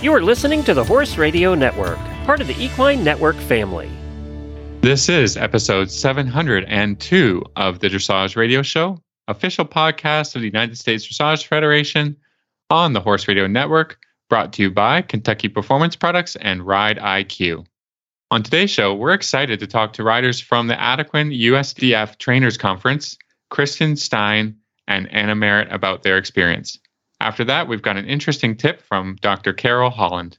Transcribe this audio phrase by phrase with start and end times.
[0.00, 3.90] You are listening to the Horse Radio Network, part of the Equine Network family.
[4.80, 11.04] This is episode 702 of the Dressage Radio Show, official podcast of the United States
[11.04, 12.16] Dressage Federation
[12.70, 13.98] on the Horse Radio Network,
[14.30, 17.66] brought to you by Kentucky Performance Products and Ride IQ.
[18.30, 23.18] On today's show, we're excited to talk to riders from the Adequan USDF Trainers Conference,
[23.50, 26.78] Kristen Stein and Anna Merritt about their experience.
[27.20, 29.52] After that, we've got an interesting tip from Dr.
[29.52, 30.38] Carol Holland.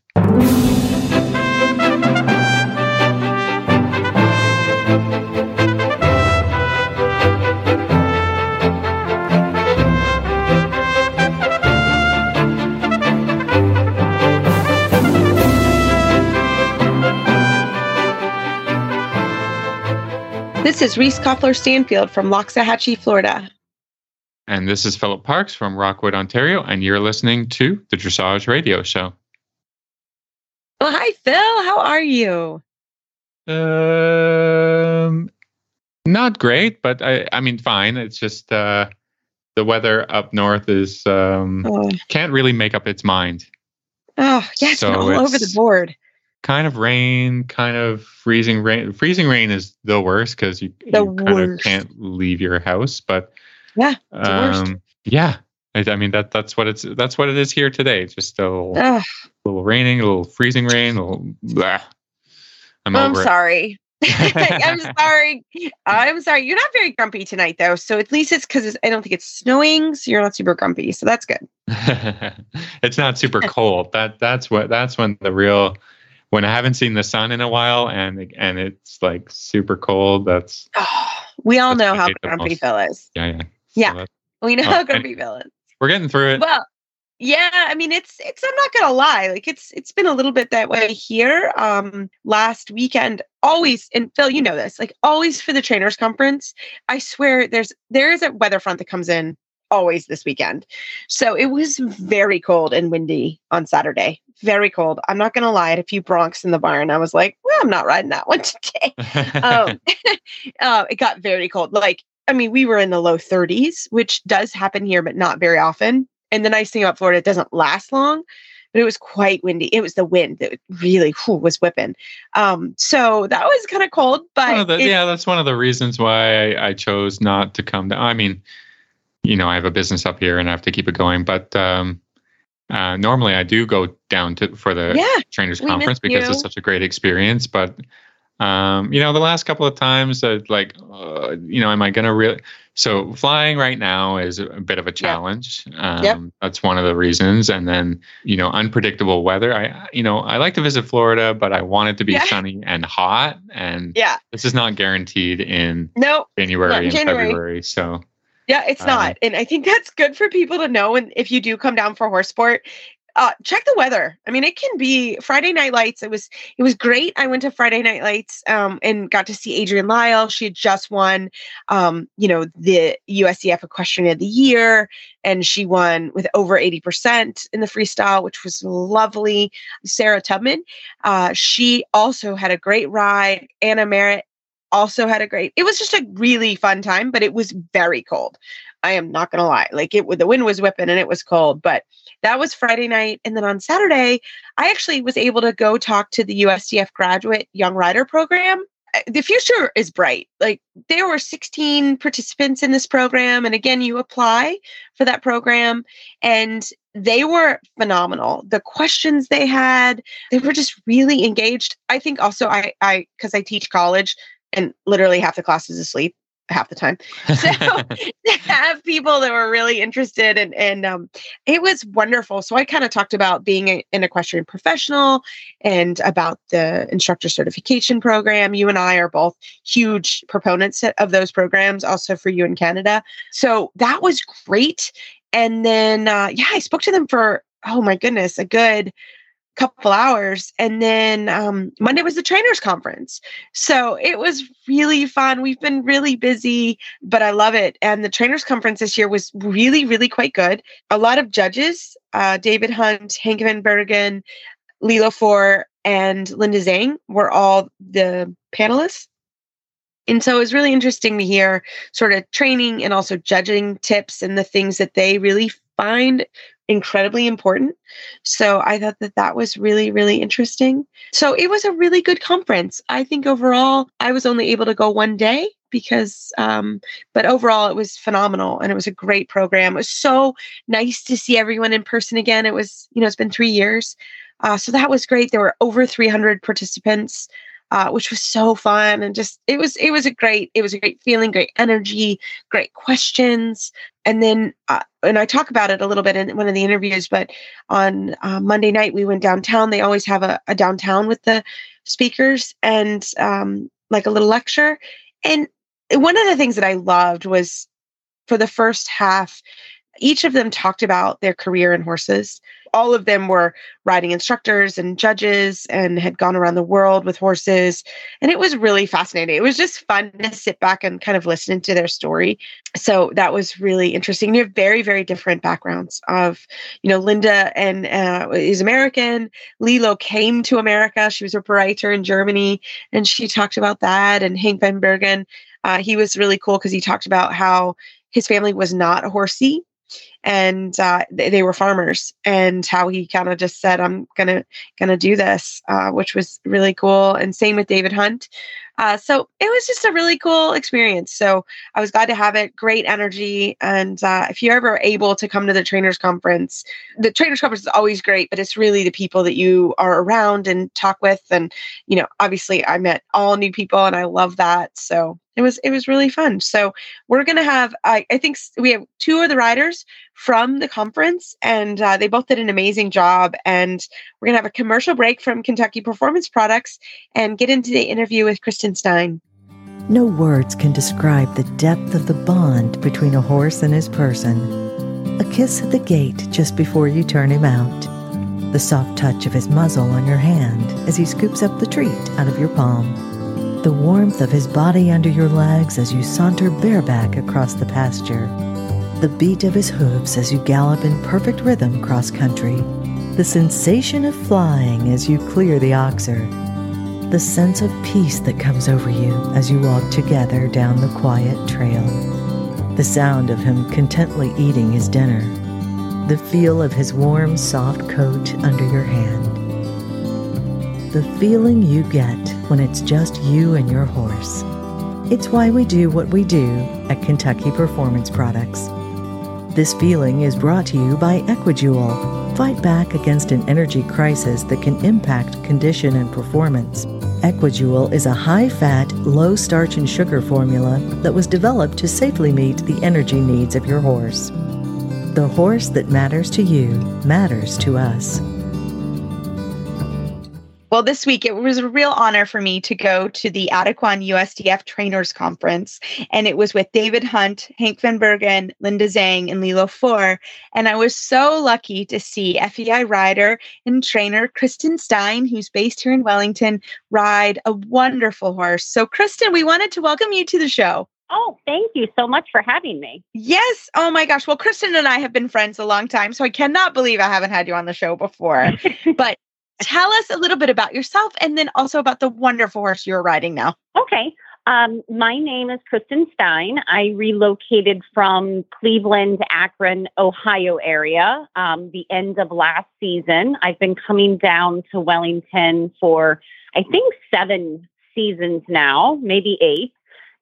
[20.64, 23.50] This is Reese Koffler Stanfield from Loxahatchee, Florida.
[24.50, 28.82] And this is Philip Parks from Rockwood, Ontario, and you're listening to the Dressage Radio
[28.82, 29.14] Show.
[30.82, 31.36] Well, hi, Phil.
[31.36, 32.60] How are you?
[33.48, 35.30] Um,
[36.08, 37.96] not great, but I, I mean, fine.
[37.96, 38.90] It's just uh,
[39.56, 43.46] the weather up north is um, Oh, can't really make up its mind.
[44.18, 45.96] oh yeah, it's So all over the board.
[46.42, 48.94] Kind of rain, kind of freezing rain.
[48.94, 53.00] Freezing rain is the worst because you, The you kind of can't leave your house.
[53.00, 53.32] But
[53.76, 55.38] Yeah, um, yeah,
[55.76, 58.06] I, I mean that that's what it's that's what it is here today.
[58.06, 59.02] Just a little,
[59.46, 61.26] little raining, a little freezing rain, a little.
[61.44, 61.82] Blah.
[62.86, 63.80] I'm I'm sorry.
[64.04, 65.46] I'm sorry.
[65.86, 66.46] I'm sorry.
[66.46, 67.76] You're not very grumpy tonight, though.
[67.76, 70.92] So at least it's because I don't think it's snowing, so you're not super grumpy.
[70.92, 71.48] So that's good.
[72.82, 73.92] it's not super cold.
[73.92, 75.78] That that's what that's when the real
[76.30, 80.26] when I haven't seen the sun in a while and and it's like super cold.
[80.26, 82.56] That's Oh, we all That's know how grumpy.
[82.56, 83.10] Phil is.
[83.16, 83.42] yeah yeah.
[83.80, 83.94] Yeah.
[83.94, 84.06] So
[84.42, 85.52] We know how grumpy Phil is.
[85.80, 86.42] we're getting through it.
[86.42, 86.66] Well,
[87.20, 90.32] yeah, I mean it's it's I'm not gonna lie, like it's it's been a little
[90.32, 91.52] bit that way here.
[91.58, 96.54] Um last weekend, always and Phil, you know this, like always for the trainers conference,
[96.88, 99.36] I swear there's there is a weather front that comes in
[99.72, 100.66] always this weekend.
[101.10, 104.22] So it was very cold and windy on Saturday.
[104.42, 105.00] Very cold.
[105.10, 106.90] I'm not gonna lie, I had a few broncs in the barn.
[106.90, 108.94] I was like, well, I'm not riding that one today
[109.44, 109.80] um,
[110.62, 111.74] uh, it got very cold.
[111.74, 115.40] Like, I mean, we were in the low 30s, which does happen here, but not
[115.40, 116.08] very often.
[116.32, 118.22] And the nice thing about Florida, it doesn't last long,
[118.72, 119.66] but it was quite windy.
[119.68, 121.96] It was the wind that really whew, was whipping.
[122.36, 125.46] Um, so that was kind of cold, but of the- it- yeah, that's one of
[125.46, 128.00] the reasons why I, I chose not to come down.
[128.00, 128.42] I mean,
[129.24, 131.24] you know, I have a business up here and I have to keep it going,
[131.24, 132.00] but um,
[132.70, 136.58] uh, normally I do go down to for the yeah, trainers conference because it's such
[136.58, 137.48] a great experience.
[137.48, 137.76] But
[138.40, 141.90] um, you know, the last couple of times, uh, like, uh, you know, am I
[141.92, 142.40] going to really?
[142.76, 145.66] So flying right now is a bit of a challenge.
[145.76, 147.50] Um, That's one of the reasons.
[147.50, 149.54] And then, you know, unpredictable weather.
[149.54, 152.24] I, you know, I like to visit Florida, but I want it to be Yeah.
[152.24, 153.38] sunny and hot.
[153.52, 157.26] And yeah, this is not guaranteed in no, January and January.
[157.28, 157.64] February.
[157.64, 158.02] So
[158.48, 159.18] Yeah, it's Um, not.
[159.22, 160.96] And I think that's good for people to know.
[160.96, 162.66] And if you do come down for horse sport,
[163.16, 164.18] uh, check the weather.
[164.28, 166.04] I mean, it can be Friday night lights.
[166.04, 167.14] It was it was great.
[167.18, 170.30] I went to Friday night lights um, and got to see Adrienne Lyle.
[170.30, 171.30] She had just won,
[171.68, 174.90] um, you know, the USDF Equestrian of the Year,
[175.24, 179.52] and she won with over eighty percent in the freestyle, which was lovely.
[179.86, 180.64] Sarah Tubman,
[181.04, 183.48] uh, she also had a great ride.
[183.62, 184.26] Anna Merritt
[184.72, 188.02] also had a great it was just a really fun time but it was very
[188.02, 188.38] cold.
[188.84, 191.62] I am not gonna lie like it the wind was whipping and it was cold
[191.62, 191.84] but
[192.24, 194.20] that was friday night and then on saturday
[194.58, 198.64] i actually was able to go talk to the usdf graduate young rider program.
[199.06, 203.98] The future is bright like there were 16 participants in this program and again you
[203.98, 204.58] apply
[204.96, 205.84] for that program
[206.22, 208.44] and they were phenomenal.
[208.48, 210.02] The questions they had
[210.32, 211.78] they were just really engaged.
[211.88, 214.16] I think also i i because i teach college
[214.54, 216.16] and literally half the class is asleep
[216.50, 216.98] half the time.
[217.28, 217.34] So
[218.26, 221.10] to have people that were really interested and and um,
[221.46, 222.42] it was wonderful.
[222.42, 225.22] So I kind of talked about being a, an equestrian professional
[225.62, 228.54] and about the instructor certification program.
[228.54, 229.36] You and I are both
[229.66, 233.04] huge proponents of those programs, also for you in Canada.
[233.32, 234.92] So that was great.
[235.32, 238.94] And then uh, yeah, I spoke to them for oh my goodness, a good
[239.60, 243.20] couple hours and then um, monday was the trainers conference.
[243.54, 245.42] So it was really fun.
[245.42, 247.78] We've been really busy but i love it.
[247.82, 250.64] And the trainers conference this year was really really quite good.
[250.90, 254.24] A lot of judges uh, david hunt hank van bergen
[254.82, 259.08] lilo fore and linda zang were all the panelists.
[260.08, 261.64] And so it was really interesting to hear
[261.94, 266.26] sort of training and also judging tips and the things that they really find
[266.70, 267.76] incredibly important.
[268.24, 270.86] So I thought that that was really, really interesting.
[271.12, 272.80] So it was a really good conference.
[272.90, 276.80] I think overall, I was only able to go one day because, um,
[277.14, 279.74] but overall, it was phenomenal and it was a great program.
[279.74, 280.36] It was so
[280.68, 282.46] nice to see everyone in person again.
[282.46, 283.98] It was, you know, it's been three years.
[284.42, 285.32] Uh, so that was great.
[285.32, 287.28] There were over 300 participants
[287.72, 290.74] uh, which was so fun and just it was it was a great it was
[290.74, 292.20] a great feeling, great energy,
[292.50, 293.72] great questions.
[294.10, 296.64] And then uh, and I talk about it a little bit in one of the
[296.64, 297.30] interviews, but
[297.70, 299.70] on uh, Monday night we went downtown.
[299.70, 301.44] They always have a, a downtown with the
[301.84, 304.80] speakers and um, like a little lecture.
[305.24, 305.48] And
[305.94, 307.68] one of the things that I loved was
[308.28, 309.44] for the first half,
[310.00, 312.42] each of them talked about their career in horses
[312.74, 313.54] all of them were
[313.86, 317.84] riding instructors and judges and had gone around the world with horses.
[318.22, 319.36] And it was really fascinating.
[319.36, 322.40] It was just fun to sit back and kind of listen to their story.
[322.76, 324.36] So that was really interesting.
[324.36, 326.46] You have very, very different backgrounds of,
[326.84, 329.30] you know, Linda and uh, is American.
[329.60, 331.10] Lilo came to America.
[331.10, 332.62] She was a writer in Germany
[332.92, 334.24] and she talked about that.
[334.24, 335.26] And Hank Van Bergen,
[335.64, 337.76] uh, he was really cool because he talked about how
[338.12, 339.64] his family was not horsey
[340.24, 344.44] and uh, they, they, were farmers and how he kind of just said i'm gonna
[344.78, 348.30] gonna do this uh, which was really cool and same with david hunt.
[348.78, 351.12] Uh, so it was just a really cool experience.
[351.12, 351.46] So
[351.76, 355.28] i was glad to have it great energy and uh, if you're ever able to
[355.28, 356.64] come to the trainers conference
[356.98, 360.48] the trainers conference is always great but it's really the people that you are around
[360.48, 361.54] and talk with and
[361.88, 365.58] you know obviously i met all new people and i love that so it was
[365.60, 366.42] it was really fun.
[366.42, 366.74] So
[367.08, 371.34] we're gonna have I, I think we have two of the riders from the conference,
[371.42, 373.36] and uh, they both did an amazing job.
[373.46, 373.80] And
[374.20, 376.78] we're gonna have a commercial break from Kentucky Performance Products
[377.16, 379.22] and get into the interview with Kristen Stein.
[379.88, 385.22] No words can describe the depth of the bond between a horse and his person.
[385.22, 387.82] A kiss at the gate just before you turn him out.
[388.52, 392.10] The soft touch of his muzzle on your hand as he scoops up the treat
[392.20, 393.09] out of your palm
[393.64, 398.28] the warmth of his body under your legs as you saunter bareback across the pasture,
[399.02, 402.56] the beat of his hooves as you gallop in perfect rhythm cross country,
[403.18, 406.30] the sensation of flying as you clear the oxer,
[407.12, 411.50] the sense of peace that comes over you as you walk together down the quiet
[411.50, 411.84] trail,
[412.76, 415.20] the sound of him contently eating his dinner,
[416.08, 419.49] the feel of his warm, soft coat under your hand
[420.90, 422.18] the feeling you get
[422.50, 424.44] when it's just you and your horse.
[425.12, 426.48] It's why we do what we do
[426.90, 428.68] at Kentucky Performance Products.
[429.56, 432.36] This feeling is brought to you by EquiJewel.
[432.36, 436.86] Fight back against an energy crisis that can impact condition and performance.
[437.22, 442.32] EquiJewel is a high fat, low starch and sugar formula that was developed to safely
[442.32, 444.30] meet the energy needs of your horse.
[445.14, 446.70] The horse that matters to you
[447.06, 448.22] matters to us.
[450.72, 454.08] Well, this week it was a real honor for me to go to the Adequan
[454.08, 455.80] USDF Trainers Conference,
[456.12, 460.20] and it was with David Hunt, Hank Van Bergen, Linda Zang, and Lilo Fore.
[460.54, 465.82] And I was so lucky to see FEI rider and trainer Kristen Stein, who's based
[465.82, 466.62] here in Wellington,
[466.92, 468.64] ride a wonderful horse.
[468.64, 470.88] So, Kristen, we wanted to welcome you to the show.
[471.10, 473.04] Oh, thank you so much for having me.
[473.14, 473.72] Yes.
[473.76, 474.28] Oh my gosh.
[474.28, 477.08] Well, Kristen and I have been friends a long time, so I cannot believe I
[477.08, 478.52] haven't had you on the show before.
[478.96, 479.18] but
[479.62, 483.02] tell us a little bit about yourself and then also about the wonderful horse you're
[483.02, 483.56] riding now.
[483.78, 484.14] Okay.
[484.48, 486.60] Um, my name is Kristen Stein.
[486.68, 493.38] I relocated from Cleveland, Akron, Ohio area um, the end of last season.
[493.44, 496.20] I've been coming down to Wellington for,
[496.56, 499.74] I think, seven seasons now, maybe eight.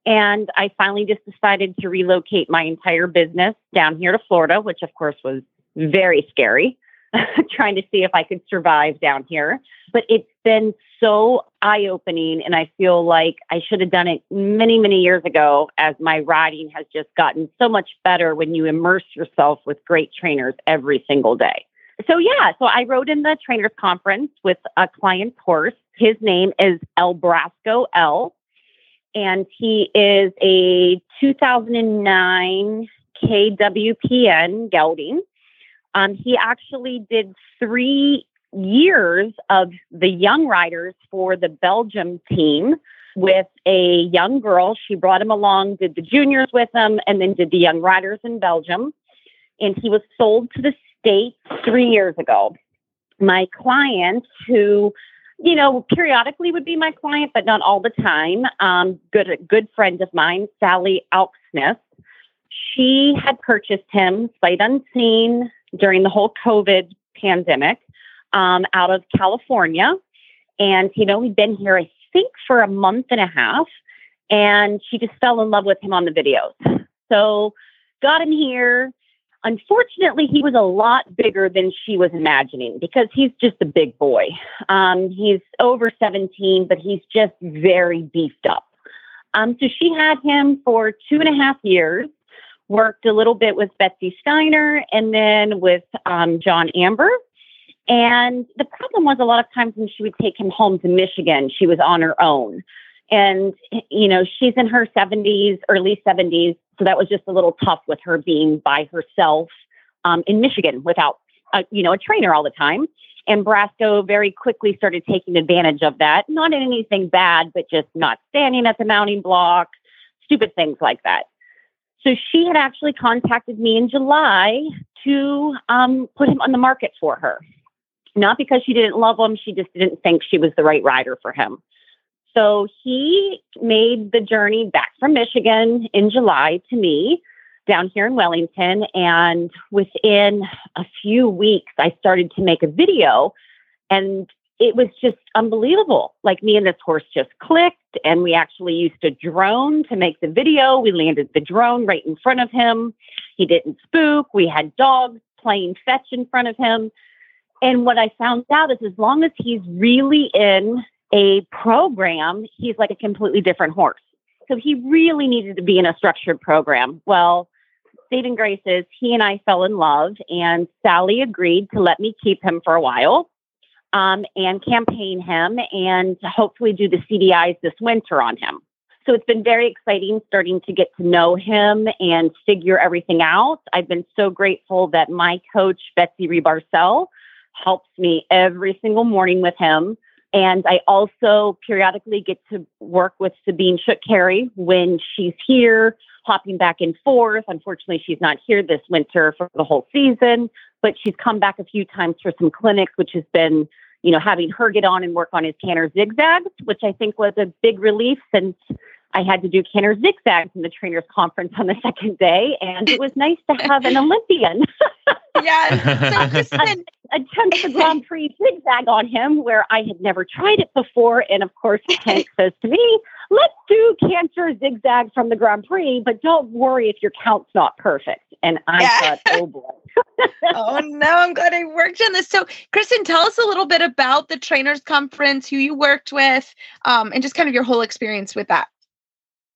[0.06, 4.80] And I finally just decided to relocate my entire business down here to Florida, which
[4.82, 5.42] of course was
[5.76, 6.78] very scary.
[7.52, 9.60] trying to see if I could survive down here.
[9.94, 12.42] But it's been so eye opening.
[12.44, 16.20] And I feel like I should have done it many, many years ago, as my
[16.20, 21.04] riding has just gotten so much better when you immerse yourself with great trainers every
[21.08, 21.66] single day.
[22.10, 25.74] So, yeah, so I rode in the trainers conference with a client's horse.
[25.96, 28.36] His name is El Brasco L,
[29.16, 32.88] and he is a 2009
[33.24, 35.22] KWPN gelding.
[35.96, 42.76] Um, he actually did three years of the young riders for the Belgium team
[43.16, 44.78] with a young girl.
[44.88, 48.20] She brought him along, did the juniors with him, and then did the young riders
[48.24, 48.94] in Belgium.
[49.60, 52.56] And he was sold to the state three years ago.
[53.20, 54.94] My client, who
[55.40, 58.46] you know, periodically would be my client, but not all the time.
[58.60, 61.78] Um, good, good friend of mine, Sally Alksmith
[62.78, 67.80] she had purchased him sight unseen during the whole COVID pandemic
[68.34, 69.96] um, out of California.
[70.60, 73.68] And you know only been here, I think, for a month and a half.
[74.30, 76.88] And she just fell in love with him on the videos.
[77.12, 77.54] So
[78.02, 78.92] got him here.
[79.44, 83.98] Unfortunately, he was a lot bigger than she was imagining because he's just a big
[83.98, 84.28] boy.
[84.68, 88.66] Um, he's over 17, but he's just very beefed up.
[89.34, 92.10] Um, so she had him for two and a half years,
[92.68, 97.10] worked a little bit with Betsy Steiner and then with um, John Amber.
[97.88, 100.88] And the problem was a lot of times when she would take him home to
[100.88, 102.64] Michigan, she was on her own.
[103.10, 103.54] And,
[103.90, 106.58] you know, she's in her 70s, early 70s.
[106.78, 109.48] So that was just a little tough with her being by herself
[110.04, 111.20] um, in Michigan without,
[111.54, 112.88] a, you know, a trainer all the time.
[113.26, 116.26] And Brasco very quickly started taking advantage of that.
[116.28, 119.70] Not in anything bad, but just not standing at the mounting block,
[120.24, 121.24] stupid things like that.
[122.08, 124.62] So she had actually contacted me in July
[125.04, 127.42] to um, put him on the market for her.
[128.16, 131.18] Not because she didn't love him, she just didn't think she was the right rider
[131.22, 131.58] for him.
[132.34, 137.22] So he made the journey back from Michigan in July to me
[137.68, 138.86] down here in Wellington.
[138.94, 140.44] And within
[140.78, 143.34] a few weeks, I started to make a video.
[143.90, 146.16] And it was just unbelievable.
[146.24, 150.20] Like me and this horse just clicked, and we actually used a drone to make
[150.20, 150.80] the video.
[150.80, 152.94] We landed the drone right in front of him.
[153.36, 154.34] He didn't spook.
[154.34, 156.92] We had dogs playing fetch in front of him.
[157.62, 160.84] And what I found out is as long as he's really in
[161.14, 164.02] a program, he's like a completely different horse.
[164.48, 167.02] So he really needed to be in a structured program.
[167.06, 167.50] Well,
[168.10, 172.16] saving grace is he and I fell in love, and Sally agreed to let me
[172.24, 173.30] keep him for a while
[173.94, 178.60] um, and campaign him and hopefully do the CDIs this winter on him.
[179.06, 183.62] So it's been very exciting starting to get to know him and figure everything out.
[183.72, 187.08] I've been so grateful that my coach, Betsy Rebarcel,
[187.54, 189.98] helps me every single morning with him.
[190.34, 195.96] And I also periodically get to work with Sabine Schut-Kery when she's here,
[196.28, 197.46] hopping back and forth.
[197.48, 200.50] Unfortunately, she's not here this winter for the whole season,
[200.82, 203.68] but she's come back a few times for some clinics, which has been,
[204.04, 207.18] you know, having her get on and work on his canter zigzags, which I think
[207.18, 208.56] was a big relief since
[209.14, 212.88] I had to do canter zigzags in the trainers conference on the second day, and
[212.90, 214.66] it was nice to have an Olympian.
[215.44, 220.70] yeah, so attempt the Grand Prix zigzag on him where I had never tried it
[220.74, 225.66] before, and of course Hank says to me, "Let's do canter zigzag from the Grand
[225.66, 229.00] Prix, but don't worry if your count's not perfect." And I yeah.
[229.00, 229.62] thought, "Oh boy."
[230.56, 232.28] oh no, I'm glad I worked on this.
[232.28, 236.54] So, Kristen, tell us a little bit about the trainers conference, who you worked with,
[236.86, 238.68] um, and just kind of your whole experience with that.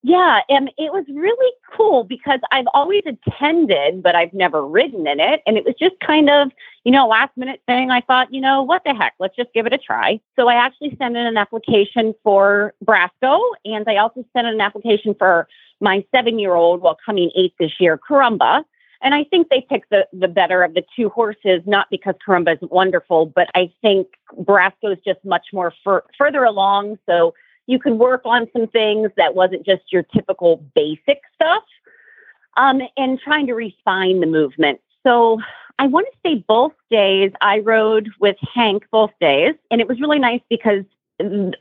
[0.04, 5.20] Yeah, and it was really cool because I've always attended, but I've never ridden in
[5.20, 5.44] it.
[5.46, 6.52] And it was just kind of,
[6.84, 7.92] you know, last minute thing.
[7.92, 10.20] I thought, you know, what the heck, let's just give it a try.
[10.36, 14.62] So I actually sent in an application for Brasco, and I also sent in an
[14.62, 15.48] application for
[15.82, 18.64] my seven year old, well, coming eight this year, Carumba.
[19.04, 22.54] And I think they picked the, the better of the two horses, not because Carumba
[22.54, 24.08] is wonderful, but I think
[24.40, 26.98] Brasco is just much more fur- further along.
[27.08, 27.34] So
[27.68, 31.64] you could work on some things that wasn't just your typical basic stuff
[32.58, 34.80] um, and trying to refine the movement.
[35.04, 35.40] So
[35.80, 40.00] I want to say both days I rode with Hank both days, and it was
[40.00, 40.84] really nice because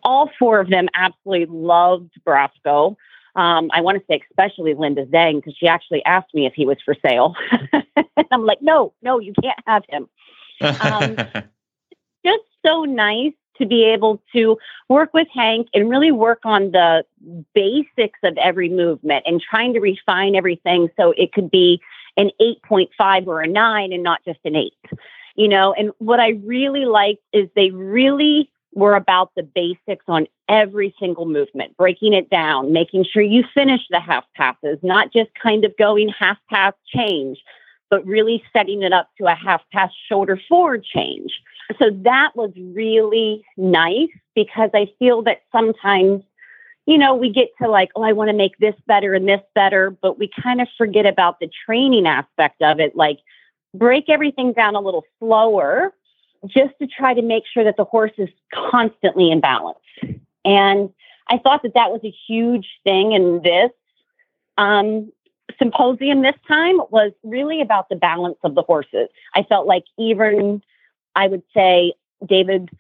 [0.03, 2.97] all four of them absolutely loved Brasco.
[3.37, 6.67] Um, I want to say especially Linda Zang because she actually asked me if he
[6.67, 7.35] was for sale.
[8.31, 10.09] I'm like, no, no, you can't have him.
[10.63, 11.17] Um,
[12.23, 17.05] just so nice to be able to work with Hank and really work on the
[17.55, 21.81] basics of every movement and trying to refine everything so it could be
[22.17, 24.73] an 8.5 or a 9 and not just an 8.
[25.37, 30.27] You know, and what I really liked is they really were about the basics on
[30.49, 35.31] every single movement, breaking it down, making sure you finish the half passes, not just
[35.41, 37.39] kind of going half pass change,
[37.89, 41.33] but really setting it up to a half pass shoulder forward change
[41.79, 46.23] so that was really nice because I feel that sometimes,
[46.87, 49.41] you know, we get to like, oh, I want to make this better and this
[49.55, 52.97] better, but we kind of forget about the training aspect of it.
[52.97, 53.19] Like,
[53.75, 55.95] break everything down a little slower
[56.47, 59.79] just to try to make sure that the horse is constantly in balance.
[60.45, 60.91] And
[61.29, 63.71] I thought that that was a huge thing in this
[64.59, 65.13] um,
[65.59, 69.09] symposium this time was really about the balance of the horses.
[69.35, 70.63] I felt like even
[71.15, 71.95] I would say
[72.27, 72.71] David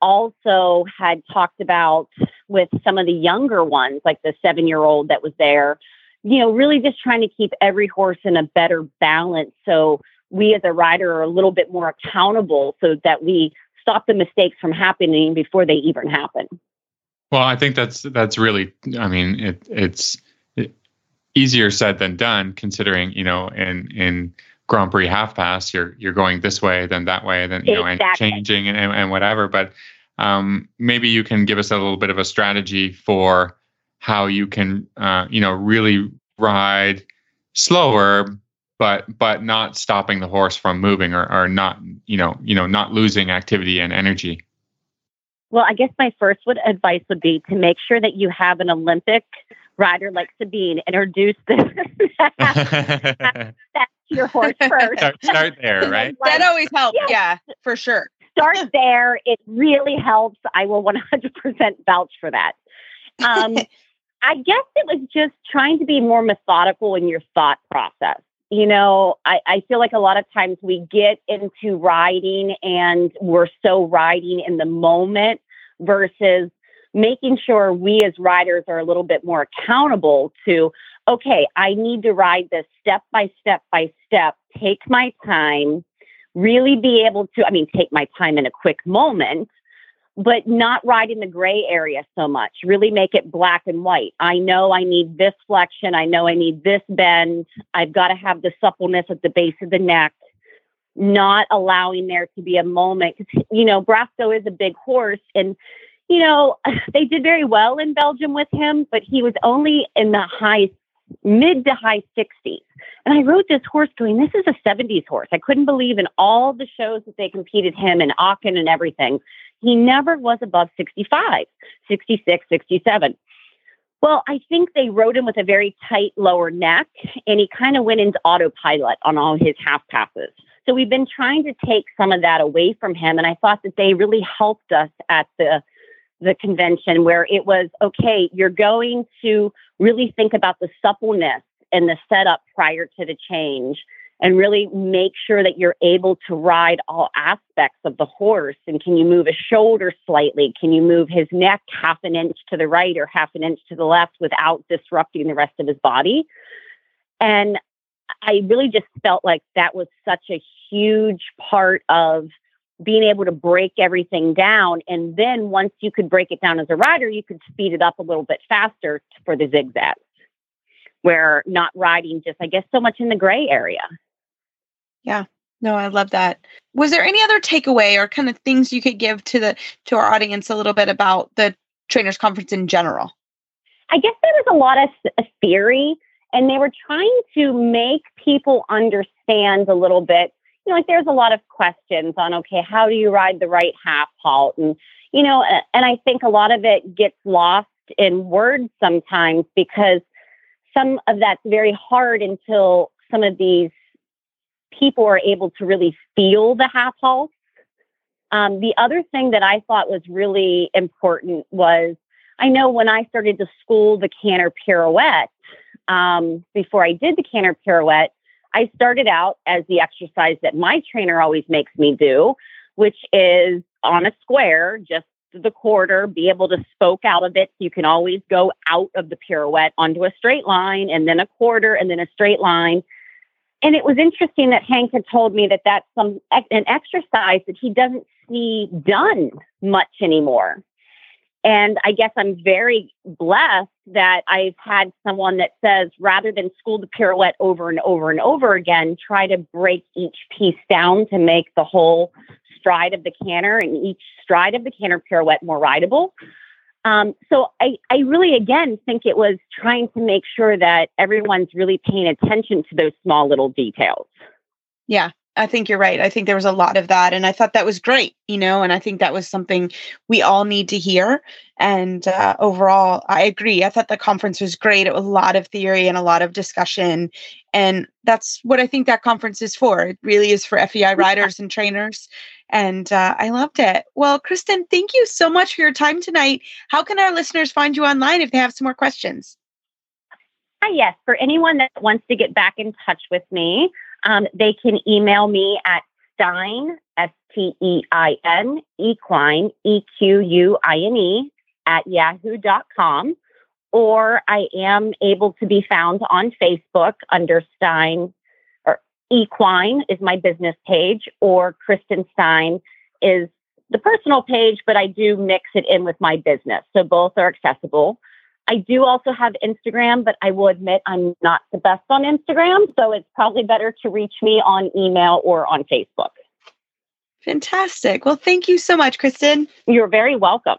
[0.00, 2.08] also had talked about
[2.48, 5.78] with some of the younger ones, like the seven year old that was there,
[6.22, 9.52] you know, really just trying to keep every horse in a better balance.
[9.64, 10.00] So
[10.30, 14.14] we as a rider are a little bit more accountable so that we stop the
[14.14, 16.48] mistakes from happening before they even happen.
[17.30, 18.72] Well, I think that's that's really.
[18.98, 20.16] I mean, it, it's
[21.34, 24.34] easier said than done, considering you know, in in
[24.68, 27.84] Grand Prix half pass, you're you're going this way, then that way, then you exactly.
[27.84, 29.48] know, and changing and, and whatever.
[29.48, 29.72] But
[30.18, 33.56] um, maybe you can give us a little bit of a strategy for
[33.98, 37.04] how you can, uh, you know, really ride
[37.52, 38.26] slower,
[38.78, 42.66] but but not stopping the horse from moving or, or not, you know, you know,
[42.66, 44.42] not losing activity and energy.
[45.50, 48.60] Well, I guess my first would advice would be to make sure that you have
[48.60, 49.24] an Olympic
[49.76, 53.54] rider like Sabine introduce that,
[54.08, 54.98] your horse first.
[54.98, 56.16] Start, start there, right?
[56.24, 56.98] that always helps.
[57.08, 58.08] Yeah, for sure.
[58.38, 59.18] Start there.
[59.24, 60.38] It really helps.
[60.54, 60.94] I will 100%
[61.86, 62.52] vouch for that.
[63.24, 63.56] Um,
[64.22, 68.20] I guess it was just trying to be more methodical in your thought process.
[68.50, 73.12] You know, I, I feel like a lot of times we get into riding and
[73.20, 75.40] we're so riding in the moment
[75.80, 76.50] versus
[76.94, 80.72] making sure we as riders are a little bit more accountable to,
[81.08, 85.84] okay, I need to ride this step by step by step, take my time,
[86.34, 89.48] really be able to, I mean, take my time in a quick moment,
[90.16, 92.52] but not ride in the gray area so much.
[92.64, 94.14] Really make it black and white.
[94.18, 95.94] I know I need this flexion.
[95.94, 97.46] I know I need this bend.
[97.74, 100.14] I've got to have the suppleness at the base of the neck.
[100.94, 105.20] Not allowing there to be a moment because you know Brasco is a big horse,
[105.34, 105.54] and
[106.08, 106.56] you know
[106.94, 110.70] they did very well in Belgium with him, but he was only in the high
[111.24, 112.60] mid to high 60s.
[113.04, 115.28] And I rode this horse going, this is a 70s horse.
[115.32, 119.20] I couldn't believe in all the shows that they competed him and Aachen and everything.
[119.60, 121.46] He never was above 65,
[121.88, 123.16] 66, 67.
[124.02, 126.86] Well, I think they rode him with a very tight lower neck
[127.26, 130.30] and he kind of went into autopilot on all his half passes.
[130.66, 133.18] So we've been trying to take some of that away from him.
[133.18, 135.62] And I thought that they really helped us at the
[136.20, 141.88] the convention where it was okay, you're going to really think about the suppleness and
[141.88, 143.82] the setup prior to the change
[144.20, 148.56] and really make sure that you're able to ride all aspects of the horse.
[148.66, 150.54] And can you move a shoulder slightly?
[150.58, 153.60] Can you move his neck half an inch to the right or half an inch
[153.68, 156.26] to the left without disrupting the rest of his body?
[157.20, 157.58] And
[158.22, 162.28] I really just felt like that was such a huge part of
[162.82, 164.80] being able to break everything down.
[164.86, 167.82] And then once you could break it down as a rider, you could speed it
[167.82, 170.00] up a little bit faster for the zigzags,
[171.02, 173.82] where not riding just, I guess, so much in the gray area.
[175.04, 175.24] Yeah.
[175.62, 176.38] No, I love that.
[176.74, 179.96] Was there any other takeaway or kind of things you could give to the to
[179.96, 181.54] our audience a little bit about the
[181.88, 183.12] trainers conference in general?
[183.90, 184.76] I guess there was a lot
[185.18, 185.96] of theory
[186.32, 190.32] and they were trying to make people understand a little bit
[190.66, 193.48] you know, like there's a lot of questions on, okay, how do you ride the
[193.48, 194.58] right half halt?
[194.58, 194.76] And,
[195.12, 200.00] you know, and I think a lot of it gets lost in words sometimes because
[200.76, 203.70] some of that's very hard until some of these
[204.78, 207.30] people are able to really feel the half halt.
[208.32, 211.94] Um, the other thing that I thought was really important was
[212.38, 215.28] I know when I started to school the canter pirouette,
[215.88, 218.08] um, before I did the canter pirouette,
[218.56, 222.34] I started out as the exercise that my trainer always makes me do,
[222.76, 227.50] which is on a square, just the quarter, be able to spoke out of it.
[227.50, 231.20] So you can always go out of the pirouette onto a straight line and then
[231.20, 232.82] a quarter and then a straight line.
[233.62, 237.56] And it was interesting that Hank had told me that that's some an exercise that
[237.60, 240.62] he doesn't see done much anymore.
[241.46, 246.76] And I guess I'm very blessed that I've had someone that says rather than school
[246.76, 251.18] the pirouette over and over and over again, try to break each piece down to
[251.18, 252.12] make the whole
[252.58, 256.14] stride of the canter and each stride of the canter pirouette more rideable.
[256.84, 261.54] Um, so I, I really, again, think it was trying to make sure that everyone's
[261.54, 264.08] really paying attention to those small little details.
[264.88, 266.00] Yeah, I think you're right.
[266.00, 267.12] I think there was a lot of that.
[267.12, 269.70] And I thought that was great, you know, and I think that was something
[270.08, 271.22] we all need to hear.
[271.58, 273.62] And uh, overall, I agree.
[273.64, 274.86] I thought the conference was great.
[274.86, 277.10] It was a lot of theory and a lot of discussion.
[277.52, 279.80] And that's what I think that conference is for.
[279.80, 282.08] It really is for FEI riders and trainers.
[282.50, 283.84] And uh, I loved it.
[283.94, 286.42] Well, Kristen, thank you so much for your time tonight.
[286.68, 289.36] How can our listeners find you online if they have some more questions?
[290.62, 290.94] Hi, yes.
[291.04, 293.70] For anyone that wants to get back in touch with me,
[294.06, 295.82] um, they can email me at
[296.14, 301.32] Stein, S T E I N, equine, E Q U I N E,
[301.66, 303.16] at yahoo.com.
[303.72, 308.14] or I am able to be found on Facebook under Stein
[308.64, 312.60] or Equine is my business page, or Kristen Stein
[313.02, 313.28] is
[313.70, 316.64] the personal page, but I do mix it in with my business.
[316.74, 317.98] So both are accessible.
[318.48, 322.72] I do also have Instagram, but I will admit I'm not the best on Instagram.
[322.78, 326.10] So it's probably better to reach me on email or on Facebook.
[327.24, 328.04] Fantastic.
[328.04, 329.48] Well, thank you so much, Kristen.
[329.66, 330.58] You're very welcome.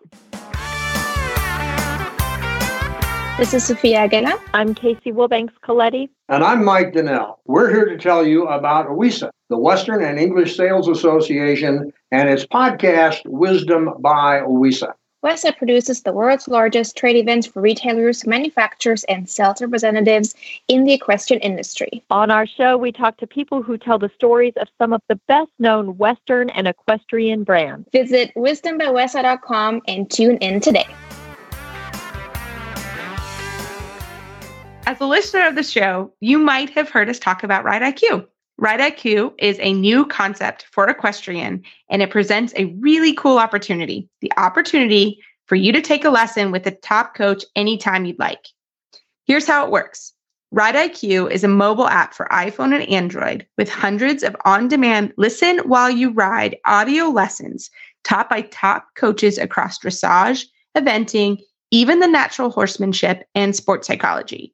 [3.37, 4.37] This is Sophia Aguila.
[4.53, 6.09] I'm Casey Wilbanks Coletti.
[6.27, 7.39] And I'm Mike Donnell.
[7.45, 12.45] We're here to tell you about WESA, the Western and English Sales Association, and its
[12.45, 14.91] podcast, Wisdom by WESA.
[15.25, 20.35] WESA produces the world's largest trade events for retailers, manufacturers, and sales representatives
[20.67, 22.03] in the equestrian industry.
[22.11, 25.19] On our show, we talk to people who tell the stories of some of the
[25.27, 27.89] best known Western and equestrian brands.
[27.91, 30.85] Visit wisdombywesa.com and tune in today.
[34.85, 38.27] As a listener of the show, you might have heard us talk about Ride IQ.
[38.59, 44.09] Ride IQ is a new concept for equestrian, and it presents a really cool opportunity
[44.21, 48.47] the opportunity for you to take a lesson with a top coach anytime you'd like.
[49.25, 50.13] Here's how it works
[50.51, 55.13] Ride IQ is a mobile app for iPhone and Android with hundreds of on demand
[55.17, 57.69] listen while you ride audio lessons
[58.03, 61.37] taught by top coaches across dressage, eventing,
[61.69, 64.53] even the natural horsemanship, and sports psychology.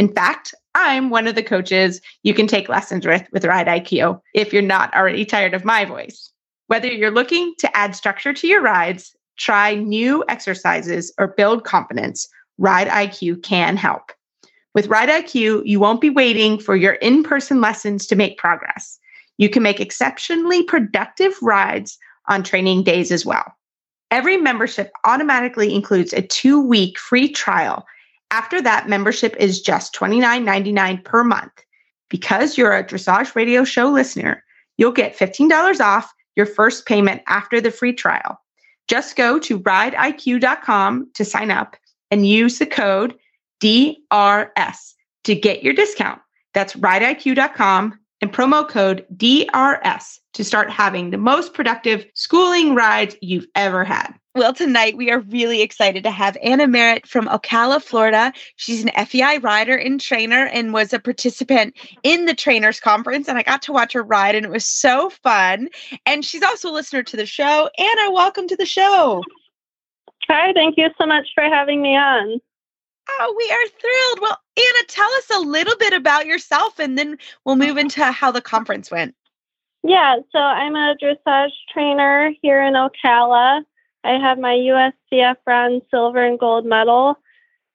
[0.00, 4.18] In fact, I'm one of the coaches you can take lessons with with Ride IQ
[4.32, 6.32] if you're not already tired of my voice.
[6.68, 12.26] Whether you're looking to add structure to your rides, try new exercises, or build confidence,
[12.56, 14.10] Ride IQ can help.
[14.74, 18.98] With Ride IQ, you won't be waiting for your in person lessons to make progress.
[19.36, 23.52] You can make exceptionally productive rides on training days as well.
[24.10, 27.84] Every membership automatically includes a two week free trial
[28.30, 31.52] after that, membership is just $29.99 per month.
[32.08, 34.42] Because you're a Dressage Radio Show listener,
[34.76, 38.40] you'll get $15 off your first payment after the free trial.
[38.88, 41.76] Just go to rideiq.com to sign up
[42.10, 43.14] and use the code
[43.60, 46.20] DRS to get your discount.
[46.54, 53.46] That's rideiq.com and promo code DRS to start having the most productive schooling rides you've
[53.54, 54.14] ever had.
[54.36, 58.32] Well, tonight we are really excited to have Anna Merritt from Ocala, Florida.
[58.54, 63.28] She's an FEI rider and trainer and was a participant in the trainers conference.
[63.28, 65.68] And I got to watch her ride, and it was so fun.
[66.06, 67.70] And she's also a listener to the show.
[67.76, 69.24] Anna, welcome to the show.
[70.28, 72.40] Hi, thank you so much for having me on.
[73.18, 74.20] Oh, we are thrilled.
[74.20, 78.30] Well, Anna, tell us a little bit about yourself, and then we'll move into how
[78.30, 79.14] the conference went.
[79.82, 83.62] Yeah, so I'm a dressage trainer here in Ocala.
[84.04, 87.18] I have my USDF bronze, silver, and gold medal.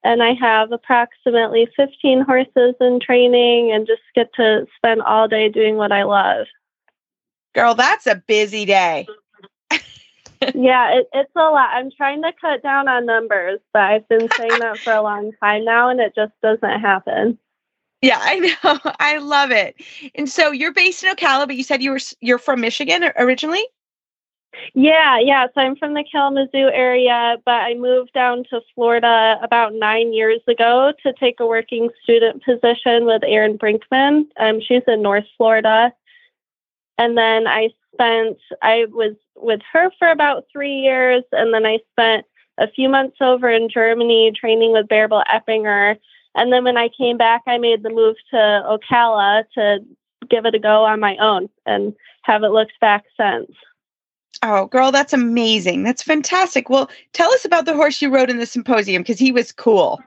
[0.03, 5.49] And I have approximately 15 horses in training and just get to spend all day
[5.49, 6.45] doing what I love.
[7.55, 9.07] Girl, that's a busy day.
[10.53, 11.69] Yeah, it, it's a lot.
[11.71, 15.31] I'm trying to cut down on numbers, but I've been saying that for a long
[15.41, 17.37] time now, and it just doesn't happen.
[18.01, 18.79] Yeah, I know.
[18.99, 19.75] I love it.
[20.15, 23.63] And so you're based in Ocala, but you said you were you're from Michigan originally.
[24.73, 25.47] Yeah, yeah.
[25.53, 30.41] So I'm from the Kalamazoo area, but I moved down to Florida about nine years
[30.47, 34.25] ago to take a working student position with Erin Brinkman.
[34.39, 35.93] Um, she's in North Florida.
[36.97, 41.23] And then I spent, I was with her for about three years.
[41.31, 42.25] And then I spent
[42.57, 45.97] a few months over in Germany training with Bärbel Eppinger.
[46.35, 49.79] And then when I came back, I made the move to Ocala to
[50.29, 53.51] give it a go on my own and haven't looked back since.
[54.43, 55.83] Oh, girl, that's amazing.
[55.83, 56.69] That's fantastic.
[56.69, 60.01] Well, tell us about the horse you rode in the symposium because he was cool.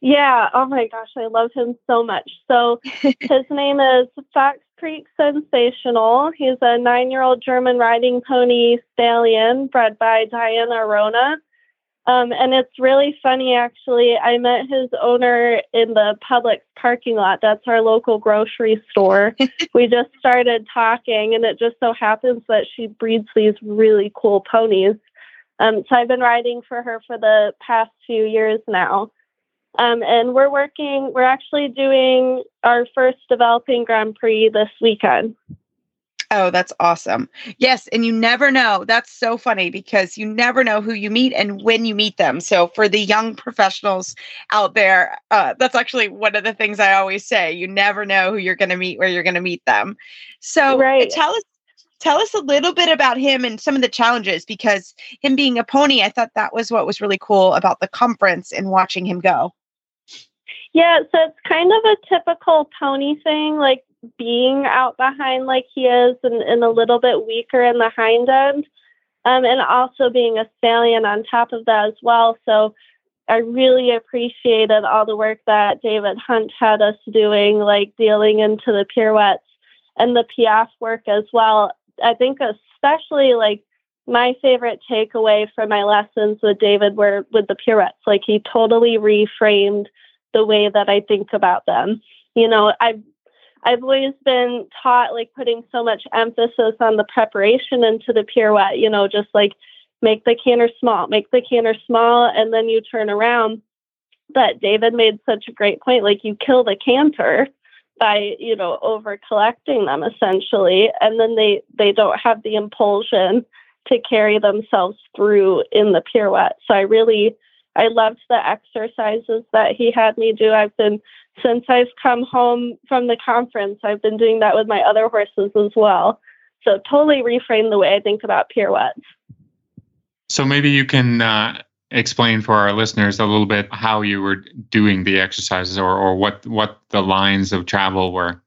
[0.00, 0.48] Yeah.
[0.52, 2.28] Oh my gosh, I love him so much.
[2.48, 6.32] So his name is Fox Creek Sensational.
[6.36, 11.36] He's a nine year old German riding pony stallion bred by Diana Rona.
[12.06, 14.16] Um, and it's really funny, actually.
[14.16, 17.38] I met his owner in the Publix parking lot.
[17.40, 19.36] That's our local grocery store.
[19.72, 24.40] we just started talking, and it just so happens that she breeds these really cool
[24.40, 24.96] ponies.
[25.60, 29.12] Um, so I've been riding for her for the past few years now.
[29.78, 35.34] Um, and we're working, we're actually doing our first developing Grand Prix this weekend.
[36.34, 37.28] Oh, that's awesome.
[37.58, 37.88] Yes.
[37.88, 38.86] And you never know.
[38.86, 42.40] That's so funny because you never know who you meet and when you meet them.
[42.40, 44.14] So, for the young professionals
[44.50, 47.52] out there, uh, that's actually one of the things I always say.
[47.52, 49.94] You never know who you're going to meet, where you're going to meet them.
[50.40, 51.10] So, right.
[51.10, 51.42] tell us.
[52.00, 55.58] tell us a little bit about him and some of the challenges because him being
[55.58, 59.04] a pony, I thought that was what was really cool about the conference and watching
[59.04, 59.52] him go.
[60.72, 63.84] Yeah, so it's kind of a typical pony thing, like
[64.18, 68.28] being out behind like he is and, and a little bit weaker in the hind
[68.28, 68.66] end.
[69.24, 72.36] Um, and also being a stallion on top of that as well.
[72.44, 72.74] So
[73.28, 78.72] I really appreciated all the work that David Hunt had us doing, like dealing into
[78.72, 79.44] the pirouettes
[79.96, 81.70] and the piaffe work as well.
[82.02, 83.62] I think especially like
[84.08, 88.02] my favorite takeaway from my lessons with David were with the pirouettes.
[88.06, 89.86] Like he totally reframed
[90.32, 92.00] the way that I think about them.
[92.34, 93.02] You know, I've
[93.64, 98.78] I've always been taught like putting so much emphasis on the preparation into the pirouette,
[98.78, 99.52] you know, just like
[100.00, 103.62] make the canter small, make the canter small, and then you turn around.
[104.34, 107.48] But David made such a great point like you kill the canter
[107.98, 113.44] by you know over collecting them essentially and then they they don't have the impulsion
[113.86, 117.36] to carry themselves through in the pirouette so i really
[117.76, 120.52] i loved the exercises that he had me do.
[120.52, 121.00] I've been
[121.42, 125.50] since i've come home from the conference i've been doing that with my other horses
[125.56, 126.20] as well.
[126.62, 129.00] So totally reframe the way i think about pirouettes.
[130.28, 134.36] So maybe you can uh, explain for our listeners a little bit how you were
[134.70, 138.40] doing the exercises or, or what what the lines of travel were.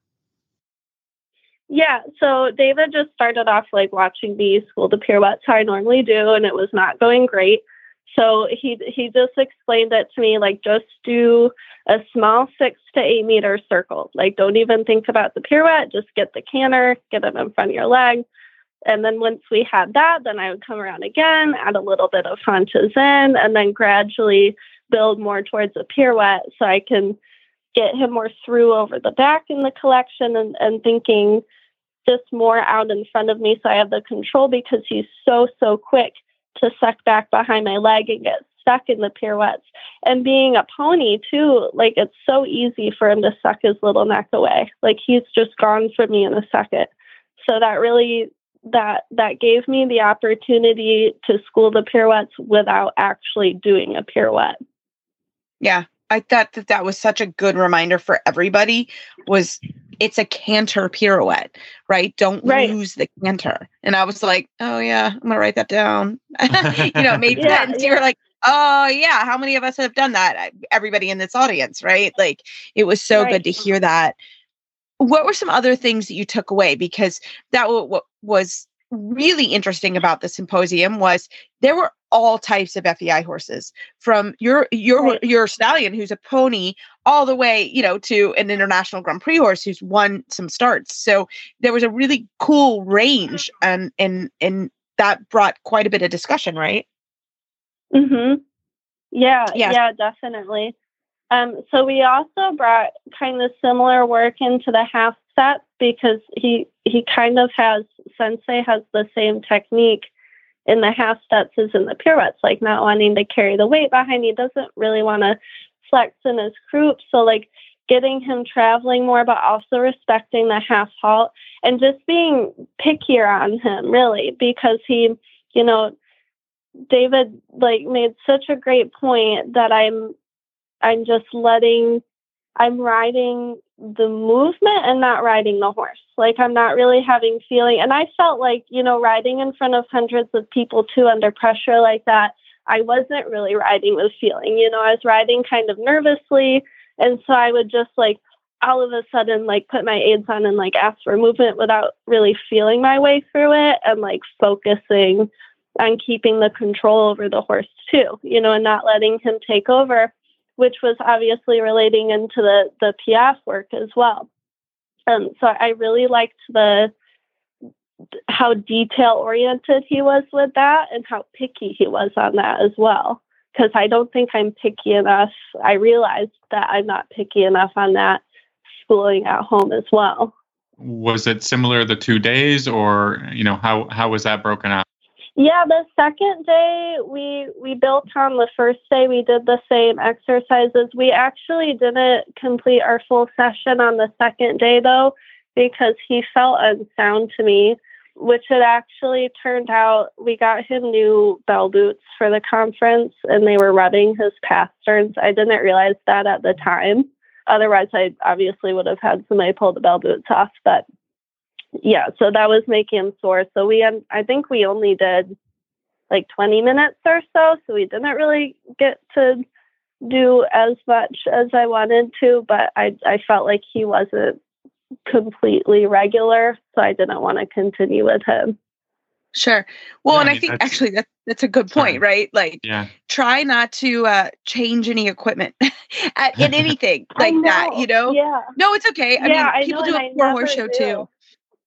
[1.68, 6.04] Yeah so david just started off like watching me school the pirouettes how i normally
[6.04, 7.62] do and it was not going great
[8.18, 11.52] so he he just explained it to me like just do
[11.88, 14.12] a small six to eight meter circle.
[14.14, 15.92] Like don't even think about the pirouette.
[15.92, 18.24] Just get the canter get them in front of your leg.
[18.86, 22.08] And then once we had that, then I would come around again, add a little
[22.08, 24.56] bit of haunches in, and then gradually
[24.92, 27.18] build more towards a pirouette so I can
[27.74, 31.42] get him more through over the back in the collection and, and thinking
[32.08, 35.48] just more out in front of me so I have the control because he's so,
[35.60, 36.14] so quick
[36.58, 39.66] to suck back behind my leg and get stuck in the pirouettes.
[40.06, 44.06] And being a pony, too, like it's so easy for him to suck his little
[44.06, 44.72] neck away.
[44.82, 46.88] Like he's just gone from me in a second.
[47.48, 48.32] So that really
[48.72, 54.56] that that gave me the opportunity to school the pirouettes without actually doing a pirouette.
[55.60, 58.90] Yeah, I thought that that was such a good reminder for everybody
[59.28, 59.60] was
[60.00, 61.56] it's a canter pirouette,
[61.88, 62.16] right?
[62.18, 62.70] Don't right.
[62.70, 63.70] lose the canter.
[63.82, 66.20] And I was like, oh yeah, I'm gonna write that down.
[66.42, 67.82] you know, it made yeah, sense.
[67.82, 67.90] Yeah.
[67.90, 70.52] You were like, oh yeah, how many of us have done that?
[70.72, 72.14] Everybody in this audience, right?
[72.18, 72.42] Like
[72.76, 73.32] it was so right.
[73.34, 74.16] good to hear that
[74.98, 77.20] what were some other things that you took away because
[77.52, 81.28] that w- was really interesting about the symposium was
[81.62, 85.24] there were all types of FEI horses from your your right.
[85.24, 86.74] your stallion who's a pony
[87.06, 90.96] all the way you know to an international Grand Prix horse who's won some starts.
[90.96, 91.28] So
[91.60, 96.10] there was a really cool range and and and that brought quite a bit of
[96.10, 96.88] discussion right?
[97.94, 98.40] Mhm
[99.12, 99.74] yeah yes.
[99.74, 100.74] yeah definitely.
[101.32, 106.68] Um, so we also brought kind of similar work into the half set because he
[106.86, 107.84] he kind of has
[108.18, 110.06] Sensei has the same technique
[110.66, 113.92] in the half steps as in the pirouettes, like not wanting to carry the weight
[113.92, 114.24] behind.
[114.24, 115.38] He doesn't really want to
[115.90, 116.98] flex in his croup.
[117.12, 117.50] So like
[117.88, 121.32] getting him traveling more, but also respecting the half halt
[121.64, 125.16] and just being pickier on him really because he,
[125.54, 125.96] you know,
[126.90, 130.14] David like made such a great point that I'm
[130.82, 132.02] I'm just letting,
[132.58, 136.00] I'm riding the movement and not riding the horse.
[136.18, 137.80] Like I'm not really having feeling.
[137.82, 141.32] And I felt like, you know, riding in front of hundreds of people too under
[141.32, 142.36] pressure like that,
[142.68, 144.58] I wasn't really riding with feeling.
[144.58, 146.64] You know, I was riding kind of nervously.
[146.98, 148.20] And so I would just like
[148.62, 151.94] all of a sudden like put my aids on and like ask for movement without
[152.08, 155.30] really feeling my way through it and like focusing
[155.80, 159.68] on keeping the control over the horse too, you know, and not letting him take
[159.68, 160.14] over
[160.56, 164.30] which was obviously relating into the the piaffe work as well.
[165.08, 166.92] Um, so I really liked the
[168.28, 172.72] how detail oriented he was with that and how picky he was on that as
[172.78, 173.22] well.
[173.54, 175.32] Because I don't think I'm picky enough.
[175.64, 178.22] I realized that I'm not picky enough on that
[178.82, 180.36] schooling at home as well.
[180.78, 184.86] Was it similar the two days, or you know how how was that broken out?
[185.38, 190.00] Yeah, the second day we we built on the first day we did the same
[190.00, 190.90] exercises.
[190.96, 195.14] We actually didn't complete our full session on the second day though
[195.54, 197.76] because he felt unsound to me,
[198.16, 203.46] which it actually turned out we got him new bell boots for the conference and
[203.46, 205.16] they were rubbing his pasterns.
[205.22, 207.10] I didn't realize that at the time.
[207.48, 210.86] Otherwise I obviously would have had somebody pull the bell boots off, but
[211.84, 213.46] yeah, so that was making him sore.
[213.54, 215.36] So we, um, I think we only did
[216.10, 217.58] like 20 minutes or so.
[217.66, 219.44] So we didn't really get to
[220.08, 224.42] do as much as I wanted to, but I, I felt like he wasn't
[225.08, 226.58] completely regular.
[226.76, 228.58] So I didn't want to continue with him.
[229.34, 229.66] Sure.
[230.06, 232.30] Well, Yeah, and I I think that's- actually that that's a good point, right?
[232.34, 232.88] Like Yeah.
[233.10, 235.56] try not to uh change any equipment
[236.16, 238.12] at, in anything like that, you know?
[238.14, 238.42] Yeah.
[238.58, 239.18] No, it's okay.
[239.18, 241.10] I Yeah, mean, people know, do a it I horse show never too.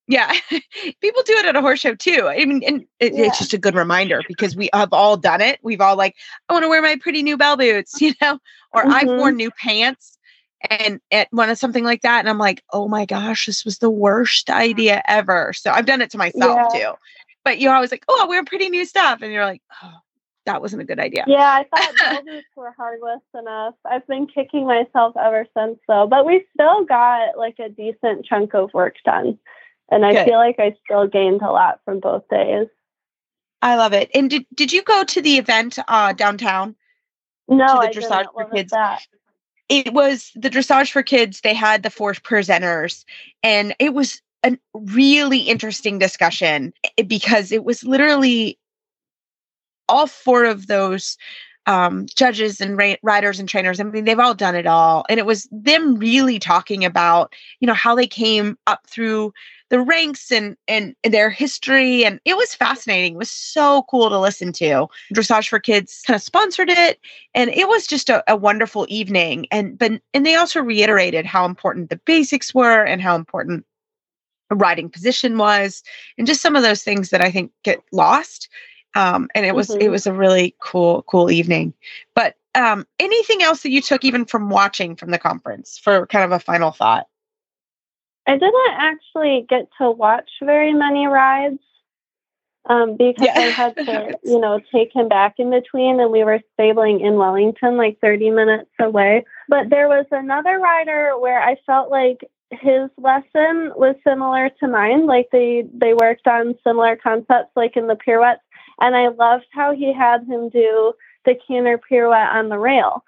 [0.08, 0.32] Yeah.
[0.50, 2.26] people do it at a horse show too.
[2.28, 3.26] I mean, and it, Yeah.
[3.26, 5.60] it's just a good reminder because we have all done it.
[5.62, 6.16] We've all like,
[6.48, 8.38] I want to wear my pretty new bell boots, you know,
[8.72, 9.18] or I've Mhm.
[9.18, 10.18] worn new pants
[10.70, 12.20] and at one of something like that.
[12.20, 15.52] And I'm like, oh my gosh, this was the worst idea ever.
[15.54, 16.80] So I've done it to myself Yeah.
[16.92, 16.92] too.
[17.44, 19.20] But you're always like, oh, I'll wear pretty new stuff.
[19.22, 19.94] And you're like, oh,
[20.46, 21.24] that wasn't a good idea.
[21.26, 21.94] Yeah, I thought
[22.24, 23.74] bell boots were harmless enough.
[23.84, 28.54] I've been kicking myself ever since though, but we still got like a decent chunk
[28.54, 29.38] of work done.
[29.90, 30.26] And I Good.
[30.26, 32.68] feel like I still gained a lot from both days.
[33.62, 34.10] I love it.
[34.14, 36.76] And did, did you go to the event uh, downtown?
[37.48, 38.26] No, the I dressage didn't.
[38.26, 38.70] for What was kids.
[38.72, 39.02] that?
[39.68, 41.40] It was the dressage for kids.
[41.40, 43.04] They had the four presenters,
[43.42, 48.58] and it was a really interesting discussion eh, because it was literally
[49.88, 51.18] all four of those
[51.66, 53.78] um, judges and ra- riders and trainers.
[53.78, 57.66] I mean, they've all done it all, and it was them really talking about you
[57.66, 59.32] know how they came up through
[59.70, 63.14] the ranks and and their history, and it was fascinating.
[63.14, 64.88] It was so cool to listen to.
[65.14, 66.98] Dressage for Kids kind of sponsored it,
[67.34, 69.46] and it was just a, a wonderful evening.
[69.50, 73.64] And but and they also reiterated how important the basics were and how important
[74.50, 75.82] a riding position was,
[76.16, 78.48] and just some of those things that I think get lost
[78.94, 79.90] um, and it was it Mhm.
[79.90, 81.74] was a really cool cool evening
[82.14, 86.24] but um, anything else that you took even from watching from the conference for kind
[86.24, 87.06] of a final thought
[88.28, 91.60] I didn't actually get to watch very many rides
[92.68, 93.34] um, because Yeah.
[93.36, 97.16] I had to, you know, take him back in between, and we were stabling in
[97.16, 99.24] Wellington, like 30 minutes away.
[99.48, 102.20] But there was another rider where I felt like
[102.52, 105.06] his lesson was similar to mine.
[105.06, 108.42] Like they they worked on similar concepts, like in the pirouettes,
[108.80, 110.94] and I loved how he had him do
[111.26, 113.04] the canter pirouette on the rail.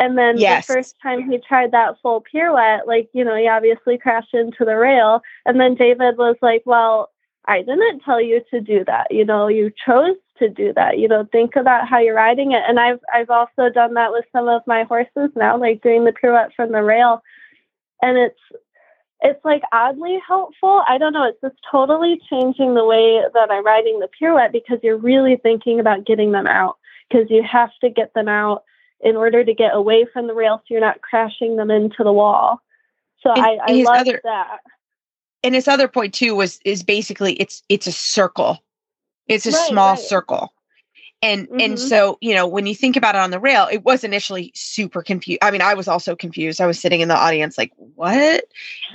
[0.00, 0.66] And then Yes.
[0.66, 4.64] the first time he tried that full pirouette, like, you know, he obviously crashed into
[4.64, 5.22] the rail.
[5.46, 7.10] And then David was like, Well,
[7.46, 9.08] I didn't tell you to do that.
[9.12, 10.98] You know, you chose to do that.
[10.98, 12.62] You know, think about how you're riding it.
[12.68, 16.12] And I've I've also done that with some of my horses now, like doing the
[16.12, 17.22] pirouette from the rail.
[18.02, 18.40] And it's
[19.22, 20.82] it's like oddly helpful.
[20.88, 21.24] I don't know.
[21.28, 25.80] It's just totally changing the way that I'm riding the pirouette because you're really thinking
[25.80, 26.78] about getting them out
[27.10, 28.64] because you have to get them out
[29.02, 32.12] in order to get away from the rail so you're not crashing them into the
[32.12, 32.60] wall.
[33.22, 34.58] So And I, I love that.
[35.42, 38.62] and his other point too was is basically it's it's a circle
[39.26, 39.98] it's a Right, small right.
[39.98, 40.52] circle
[41.22, 41.78] and and Mhm.
[41.78, 45.02] so you know when you think about it on the rail it was initially super
[45.02, 48.44] confused i mean i was also confused i was sitting in the audience like what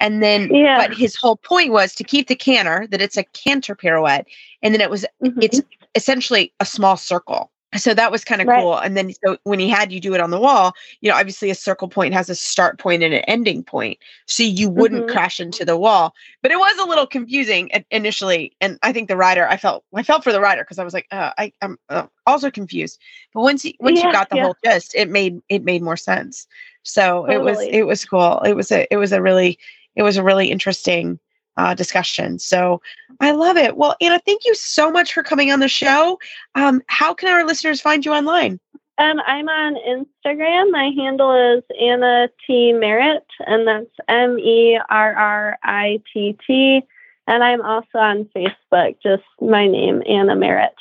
[0.02, 0.78] and then Yeah.
[0.78, 4.26] but his whole point was to keep the canter that it's a canter pirouette
[4.64, 5.44] and then it was Mhm.
[5.44, 5.62] it's
[5.94, 8.62] essentially a small circle so that was kind of Right.
[8.62, 11.16] cool and then so when he had you do it on the wall you know
[11.16, 13.98] obviously a circle point has a start point and an ending point
[14.28, 15.10] so you wouldn't Mhm.
[15.10, 19.18] crash into the wall but it was a little confusing initially and i think the
[19.18, 21.78] rider i felt i felt for the rider because i was like uh, i i'm
[21.90, 23.00] uh, also confused
[23.34, 24.44] but once you once you got the yeah.
[24.44, 26.48] whole gist it made it made more sense
[26.84, 29.58] so it was it was cool it was a it was a really
[29.96, 31.20] it was a really interesting
[31.58, 32.82] uh, discussion so
[33.20, 36.20] i love it well anna thank you so much for coming on the show
[36.56, 38.60] um, how can our listeners find you online
[38.98, 40.72] Um, I'm on Instagram.
[40.72, 46.82] My handle is Anna T Merritt, and that's M E R R I T T.
[47.28, 50.76] And I'm also on Facebook, just my name, Anna Merritt.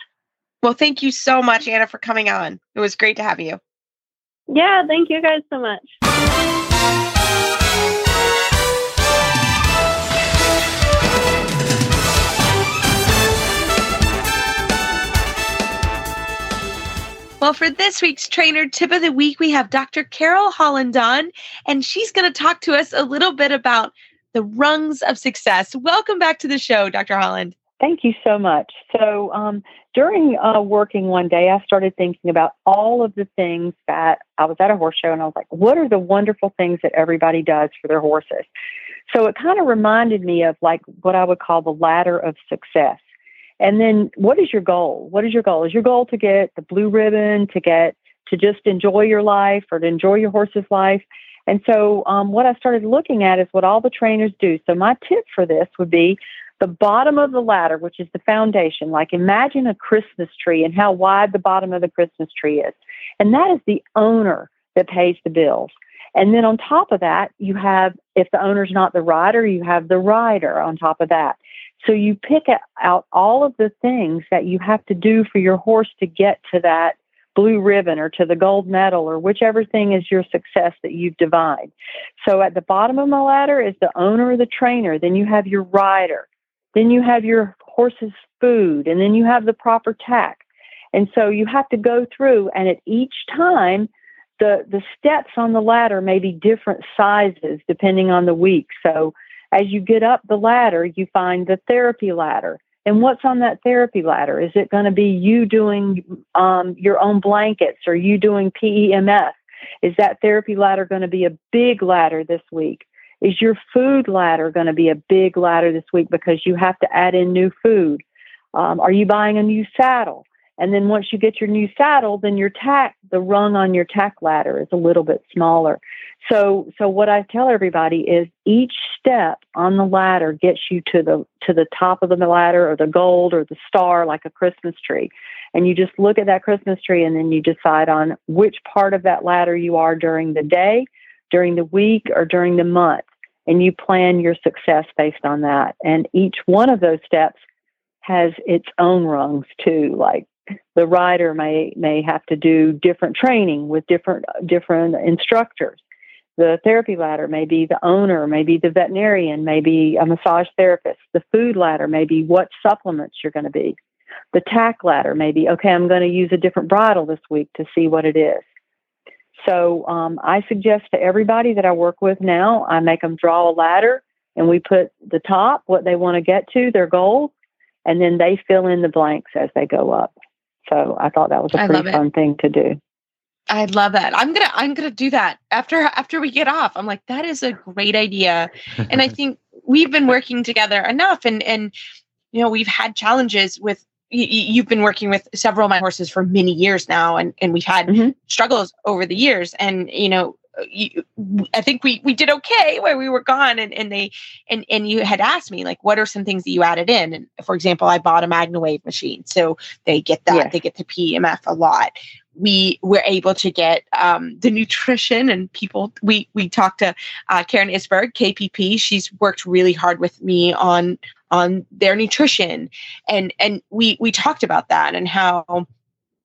[0.63, 3.59] well thank you so much anna for coming on it was great to have you
[4.47, 7.14] Yeah, thank you guys so much.
[17.45, 20.03] Well, for this week's trainer tip of the week, we have Dr.
[20.05, 21.31] Carol Holland on,
[21.67, 23.93] and she's going to talk to us a little bit about
[24.33, 25.77] the rungs of success.
[25.77, 27.19] Welcome back to the show, Dr.
[27.19, 27.55] Holland.
[27.79, 28.73] Thank you so much.
[28.99, 33.75] So, um, during uh, working one day, I started thinking about all of the things
[33.89, 36.55] that I was at a horse show and I was like, what are the wonderful
[36.57, 38.47] things that everybody does for their horses?
[39.15, 42.37] So, it kind of reminded me of like what I would call the ladder of
[42.49, 43.01] success.
[43.61, 45.09] And then, what is your goal?
[45.11, 45.65] What is your goal?
[45.65, 47.97] Is your goal to get the blue ribbon, to get
[48.29, 51.03] to just enjoy your life or to enjoy your horse's life?
[51.47, 54.59] And so, um, what I started looking at is what all the trainers do.
[54.67, 56.19] So, my tip for this would be
[56.61, 60.75] the bottom of the ladder, which is the foundation, like imagine a Christmas tree and
[60.75, 62.75] how wide the bottom of the Christmas tree is.
[63.19, 65.71] And that is the owner that pays the bills.
[66.15, 69.65] And then on top of that, you have, if the owner's not the rider, you
[69.65, 71.37] have the rider on top of that.
[71.87, 72.45] So you pick
[72.83, 76.41] out all of the things that you have to do for your horse to get
[76.53, 76.97] to that
[77.35, 81.17] blue ribbon or to the gold medal or whichever thing is your success that you've
[81.17, 81.73] divided.
[82.27, 84.99] So at the bottom of the ladder is the owner or the trainer.
[84.99, 86.29] Then you have your rider.
[86.75, 88.87] Then you have your horse's food.
[88.87, 90.39] And then you have the proper tack.
[90.93, 93.89] And so you have to go through and at each time
[94.41, 98.69] the the steps on the ladder may be different sizes depending on the week.
[98.83, 99.13] So
[99.55, 102.59] as you get up the ladder, you find the therapy ladder.
[102.87, 104.41] And what's on that therapy ladder?
[104.41, 109.33] Is it going to be you doing um, your own blankets or you doing PEMF?
[109.81, 112.85] Is that therapy ladder going to be a big ladder this week?
[113.23, 116.79] Is your food ladder going to be a big ladder this week because you have
[116.81, 118.03] to add in new food?
[118.53, 120.27] Um, are you buying a new saddle?
[120.57, 123.85] And then once you get your new saddle, then your tack, the rung on your
[123.85, 125.81] tack ladder is a little bit smaller.
[126.31, 131.03] So, so what I tell everybody is each step on the ladder gets you to
[131.03, 134.31] the to the top of the ladder or the gold or the star like a
[134.31, 135.11] Christmas tree.
[135.53, 138.95] And you just look at that Christmas tree and then you decide on which part
[138.95, 140.87] of that ladder you are during the day,
[141.31, 143.05] during the week, or during the month.
[143.47, 145.77] And you plan your success based on that.
[145.85, 147.39] And each one of those steps
[148.01, 150.27] has its own rungs too, like
[150.75, 155.81] the rider may may have to do different training with different different instructors.
[156.37, 160.99] The therapy ladder may be the owner, maybe the veterinarian, maybe a massage therapist.
[161.13, 163.77] The food ladder may be what supplements you're going to be.
[164.33, 165.71] The tack ladder may be okay.
[165.71, 168.43] I'm going to use a different bridle this week to see what it is.
[169.49, 173.49] So um, I suggest to everybody that I work with now, I make them draw
[173.49, 174.03] a ladder,
[174.37, 177.33] and we put the top, what they want to get to, their goal,
[177.85, 180.15] and then they fill in the blanks as they go up.
[180.69, 182.81] So I thought that was a pretty fun thing to do.
[183.49, 184.17] I love that.
[184.17, 186.73] I'm gonna I'm gonna do that after after we get off.
[186.77, 188.51] I'm like, that is a great idea.
[188.79, 191.75] and I think we've been working together enough and and
[192.33, 196.25] you know, we've had challenges with you've been working with several of my horses for
[196.25, 198.11] many years now and and we've had mm-hmm.
[198.27, 202.97] struggles over the years and you know you, I think we we did okay while
[202.97, 204.11] we were gone, and and they
[204.49, 207.13] and and you had asked me like, what are some things that you added in?
[207.13, 210.53] And for example, I bought a MagnaWave machine, so they get that yes.
[210.53, 211.93] they get the PMF a lot.
[212.37, 215.93] We were able to get um, the nutrition and people.
[216.03, 216.95] We we talked to
[217.29, 218.79] uh, Karen Isberg, KPP.
[218.81, 220.99] She's worked really hard with me on
[221.31, 222.71] on their nutrition,
[223.09, 225.67] and and we we talked about that and how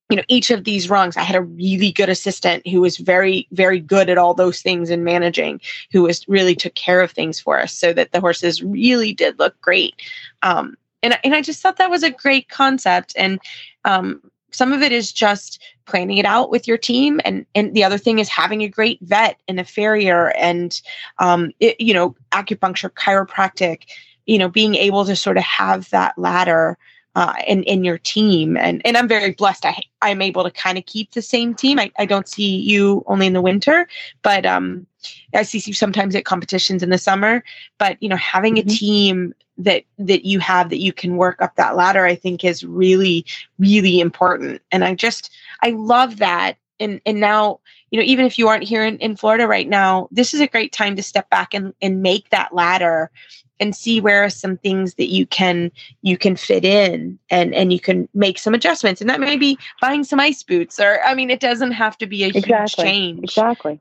[0.09, 3.47] you know each of these rungs i had a really good assistant who was very
[3.51, 7.39] very good at all those things and managing who was really took care of things
[7.39, 9.95] for us so that the horses really did look great.
[10.41, 13.13] Um, and, and i just thought that was a great concept.
[13.17, 13.39] And
[13.85, 17.21] um, some of it is just planning it out with your team.
[17.23, 20.79] And and the other thing is having a great vet and a farrier and
[21.19, 23.83] um, it, you know acupuncture chiropractic
[24.25, 26.77] you know being able to sort of have that ladder
[27.19, 28.55] uh, in in your team.
[28.55, 29.65] And and I'm very blessed.
[29.65, 31.77] I I'm able to kind of keep the same team.
[31.77, 33.89] I, I don't see you only in the winter,
[34.21, 34.87] but um,
[35.33, 37.43] I see you sometimes at competitions in the summer.
[37.77, 38.69] But you know, having mm-hmm.
[38.69, 42.45] a team that that you have that you can work up that ladder, I think
[42.45, 43.25] is really
[43.57, 44.61] really important.
[44.71, 45.29] And I just
[45.61, 46.53] I love that.
[46.79, 47.59] And and now
[47.91, 50.47] you know even if you aren't here in, in florida right now this is a
[50.47, 53.09] great time to step back and, and make that ladder
[53.59, 57.73] and see where are some things that you can you can fit in and and
[57.73, 59.01] you can make some adjustments.
[59.01, 62.05] And that may be buying some ice boots or i mean it doesn't have to
[62.05, 62.51] be a exactly.
[62.51, 63.23] huge change.
[63.23, 63.79] Exactly.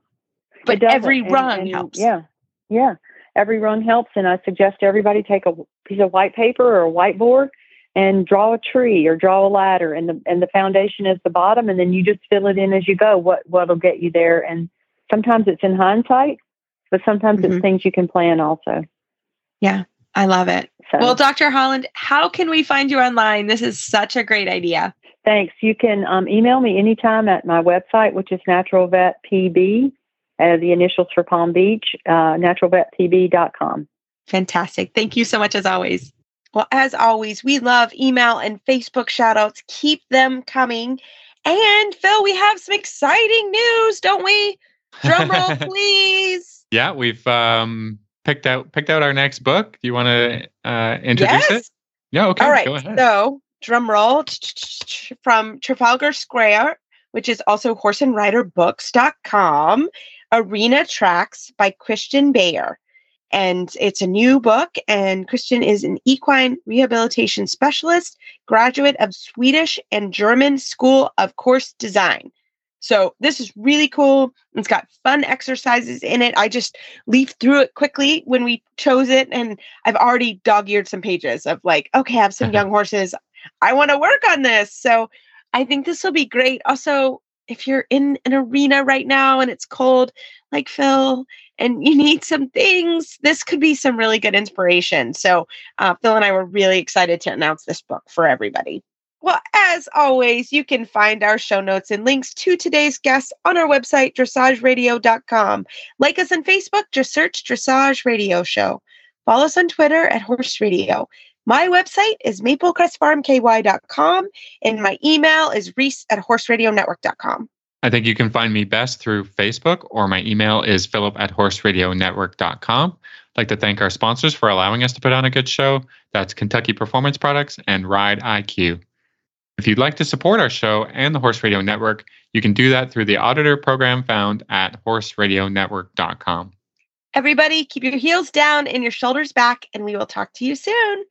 [0.65, 1.99] But every run and, helps.
[1.99, 2.23] yeah.
[2.69, 2.95] Yeah.
[3.35, 4.11] Every run helps.
[4.15, 5.53] And i suggest everybody take a
[5.85, 7.49] piece of white paper or a whiteboard
[7.95, 9.93] and draw a tree or draw a ladder.
[9.93, 12.73] And the and the foundation is the bottom and then you just fill it in
[12.73, 14.41] as you go what what'll get you there.
[14.41, 14.69] And
[15.09, 16.39] sometimes it's in hindsight
[16.91, 17.53] but sometimes mm-hmm.
[17.53, 18.83] it's things you can plan also
[19.61, 19.83] yeah,
[20.15, 20.69] I love it.
[20.91, 21.49] So, well, Dr.
[21.49, 23.47] Holland, how can we find you online?
[23.47, 24.93] This is such a great idea.
[25.23, 25.53] Thanks.
[25.61, 29.91] You can um, email me anytime at my website, which is Natural Vet PB,
[30.39, 33.87] uh, the initials for Palm Beach, uh, naturalvetpb.com.
[34.27, 34.91] Fantastic.
[34.95, 36.11] Thank you so much, as always.
[36.53, 39.63] Well, as always, we love email and Facebook shout outs.
[39.67, 40.99] Keep them coming.
[41.45, 44.57] And Phil, we have some exciting news, don't we?
[45.03, 46.65] Drum roll, please.
[46.71, 47.99] Yeah, we've um,
[48.29, 49.79] picked out picked out our next book.
[49.81, 51.51] Do you want to uh, introduce yes.
[51.51, 51.67] it?
[52.11, 52.27] Yeah.
[52.27, 52.45] Okay.
[52.45, 52.67] All right.
[52.97, 54.23] So, drum roll
[55.23, 56.79] from Trafalgar Square,
[57.11, 59.89] which is also horseandriderbooks.com,
[60.31, 62.77] Arena Tracks by Christian Bayer.
[63.31, 64.75] and it's a new book.
[64.87, 68.15] And Christian is an equine rehabilitation specialist,
[68.45, 72.31] graduate of Swedish and German School of Course Design.
[72.79, 74.33] So this is really cool.
[74.55, 76.37] It's got fun exercises in it.
[76.37, 76.77] I just
[77.07, 81.59] leafed through it quickly when we chose it, and I've already dog-eared some pages of
[81.63, 83.13] like, okay, I have some young horses.
[83.61, 84.73] I want to work on this.
[84.73, 85.09] So
[85.53, 86.61] I think this will be great.
[86.65, 90.11] Also, if you're in an arena right now and it's cold,
[90.51, 91.25] like Phil,
[91.57, 95.13] and you need some things, this could be some really good inspiration.
[95.13, 95.47] So,
[95.79, 98.83] uh, Phil and I were really excited to announce this book for everybody.
[99.21, 103.57] Well, as always, you can find our show notes and links to today's guests on
[103.57, 105.65] our website, dressageradio.com.
[105.99, 108.81] Like us on Facebook, just search Dressage Radio Show.
[109.25, 111.07] Follow us on Twitter at Horse Radio.
[111.45, 114.27] My website is maplecrestfarmky.com
[114.61, 117.49] and my email is reese at horseradionetwork.com.
[117.81, 121.35] I think you can find me best through Facebook or my email is philip at
[121.35, 122.97] horseradionetwork.com.
[122.99, 125.81] I'd like to thank our sponsors for allowing us to put on a good show.
[126.13, 128.81] That's Kentucky Performance Products and Ride IQ.
[129.59, 132.69] If you'd like to support our show and the Horse Radio Network, you can do
[132.69, 136.53] that through the auditor program found at horseradionetwork.com.
[137.13, 140.55] Everybody, keep your heels down and your shoulders back, and we will talk to you
[140.55, 141.03] soon.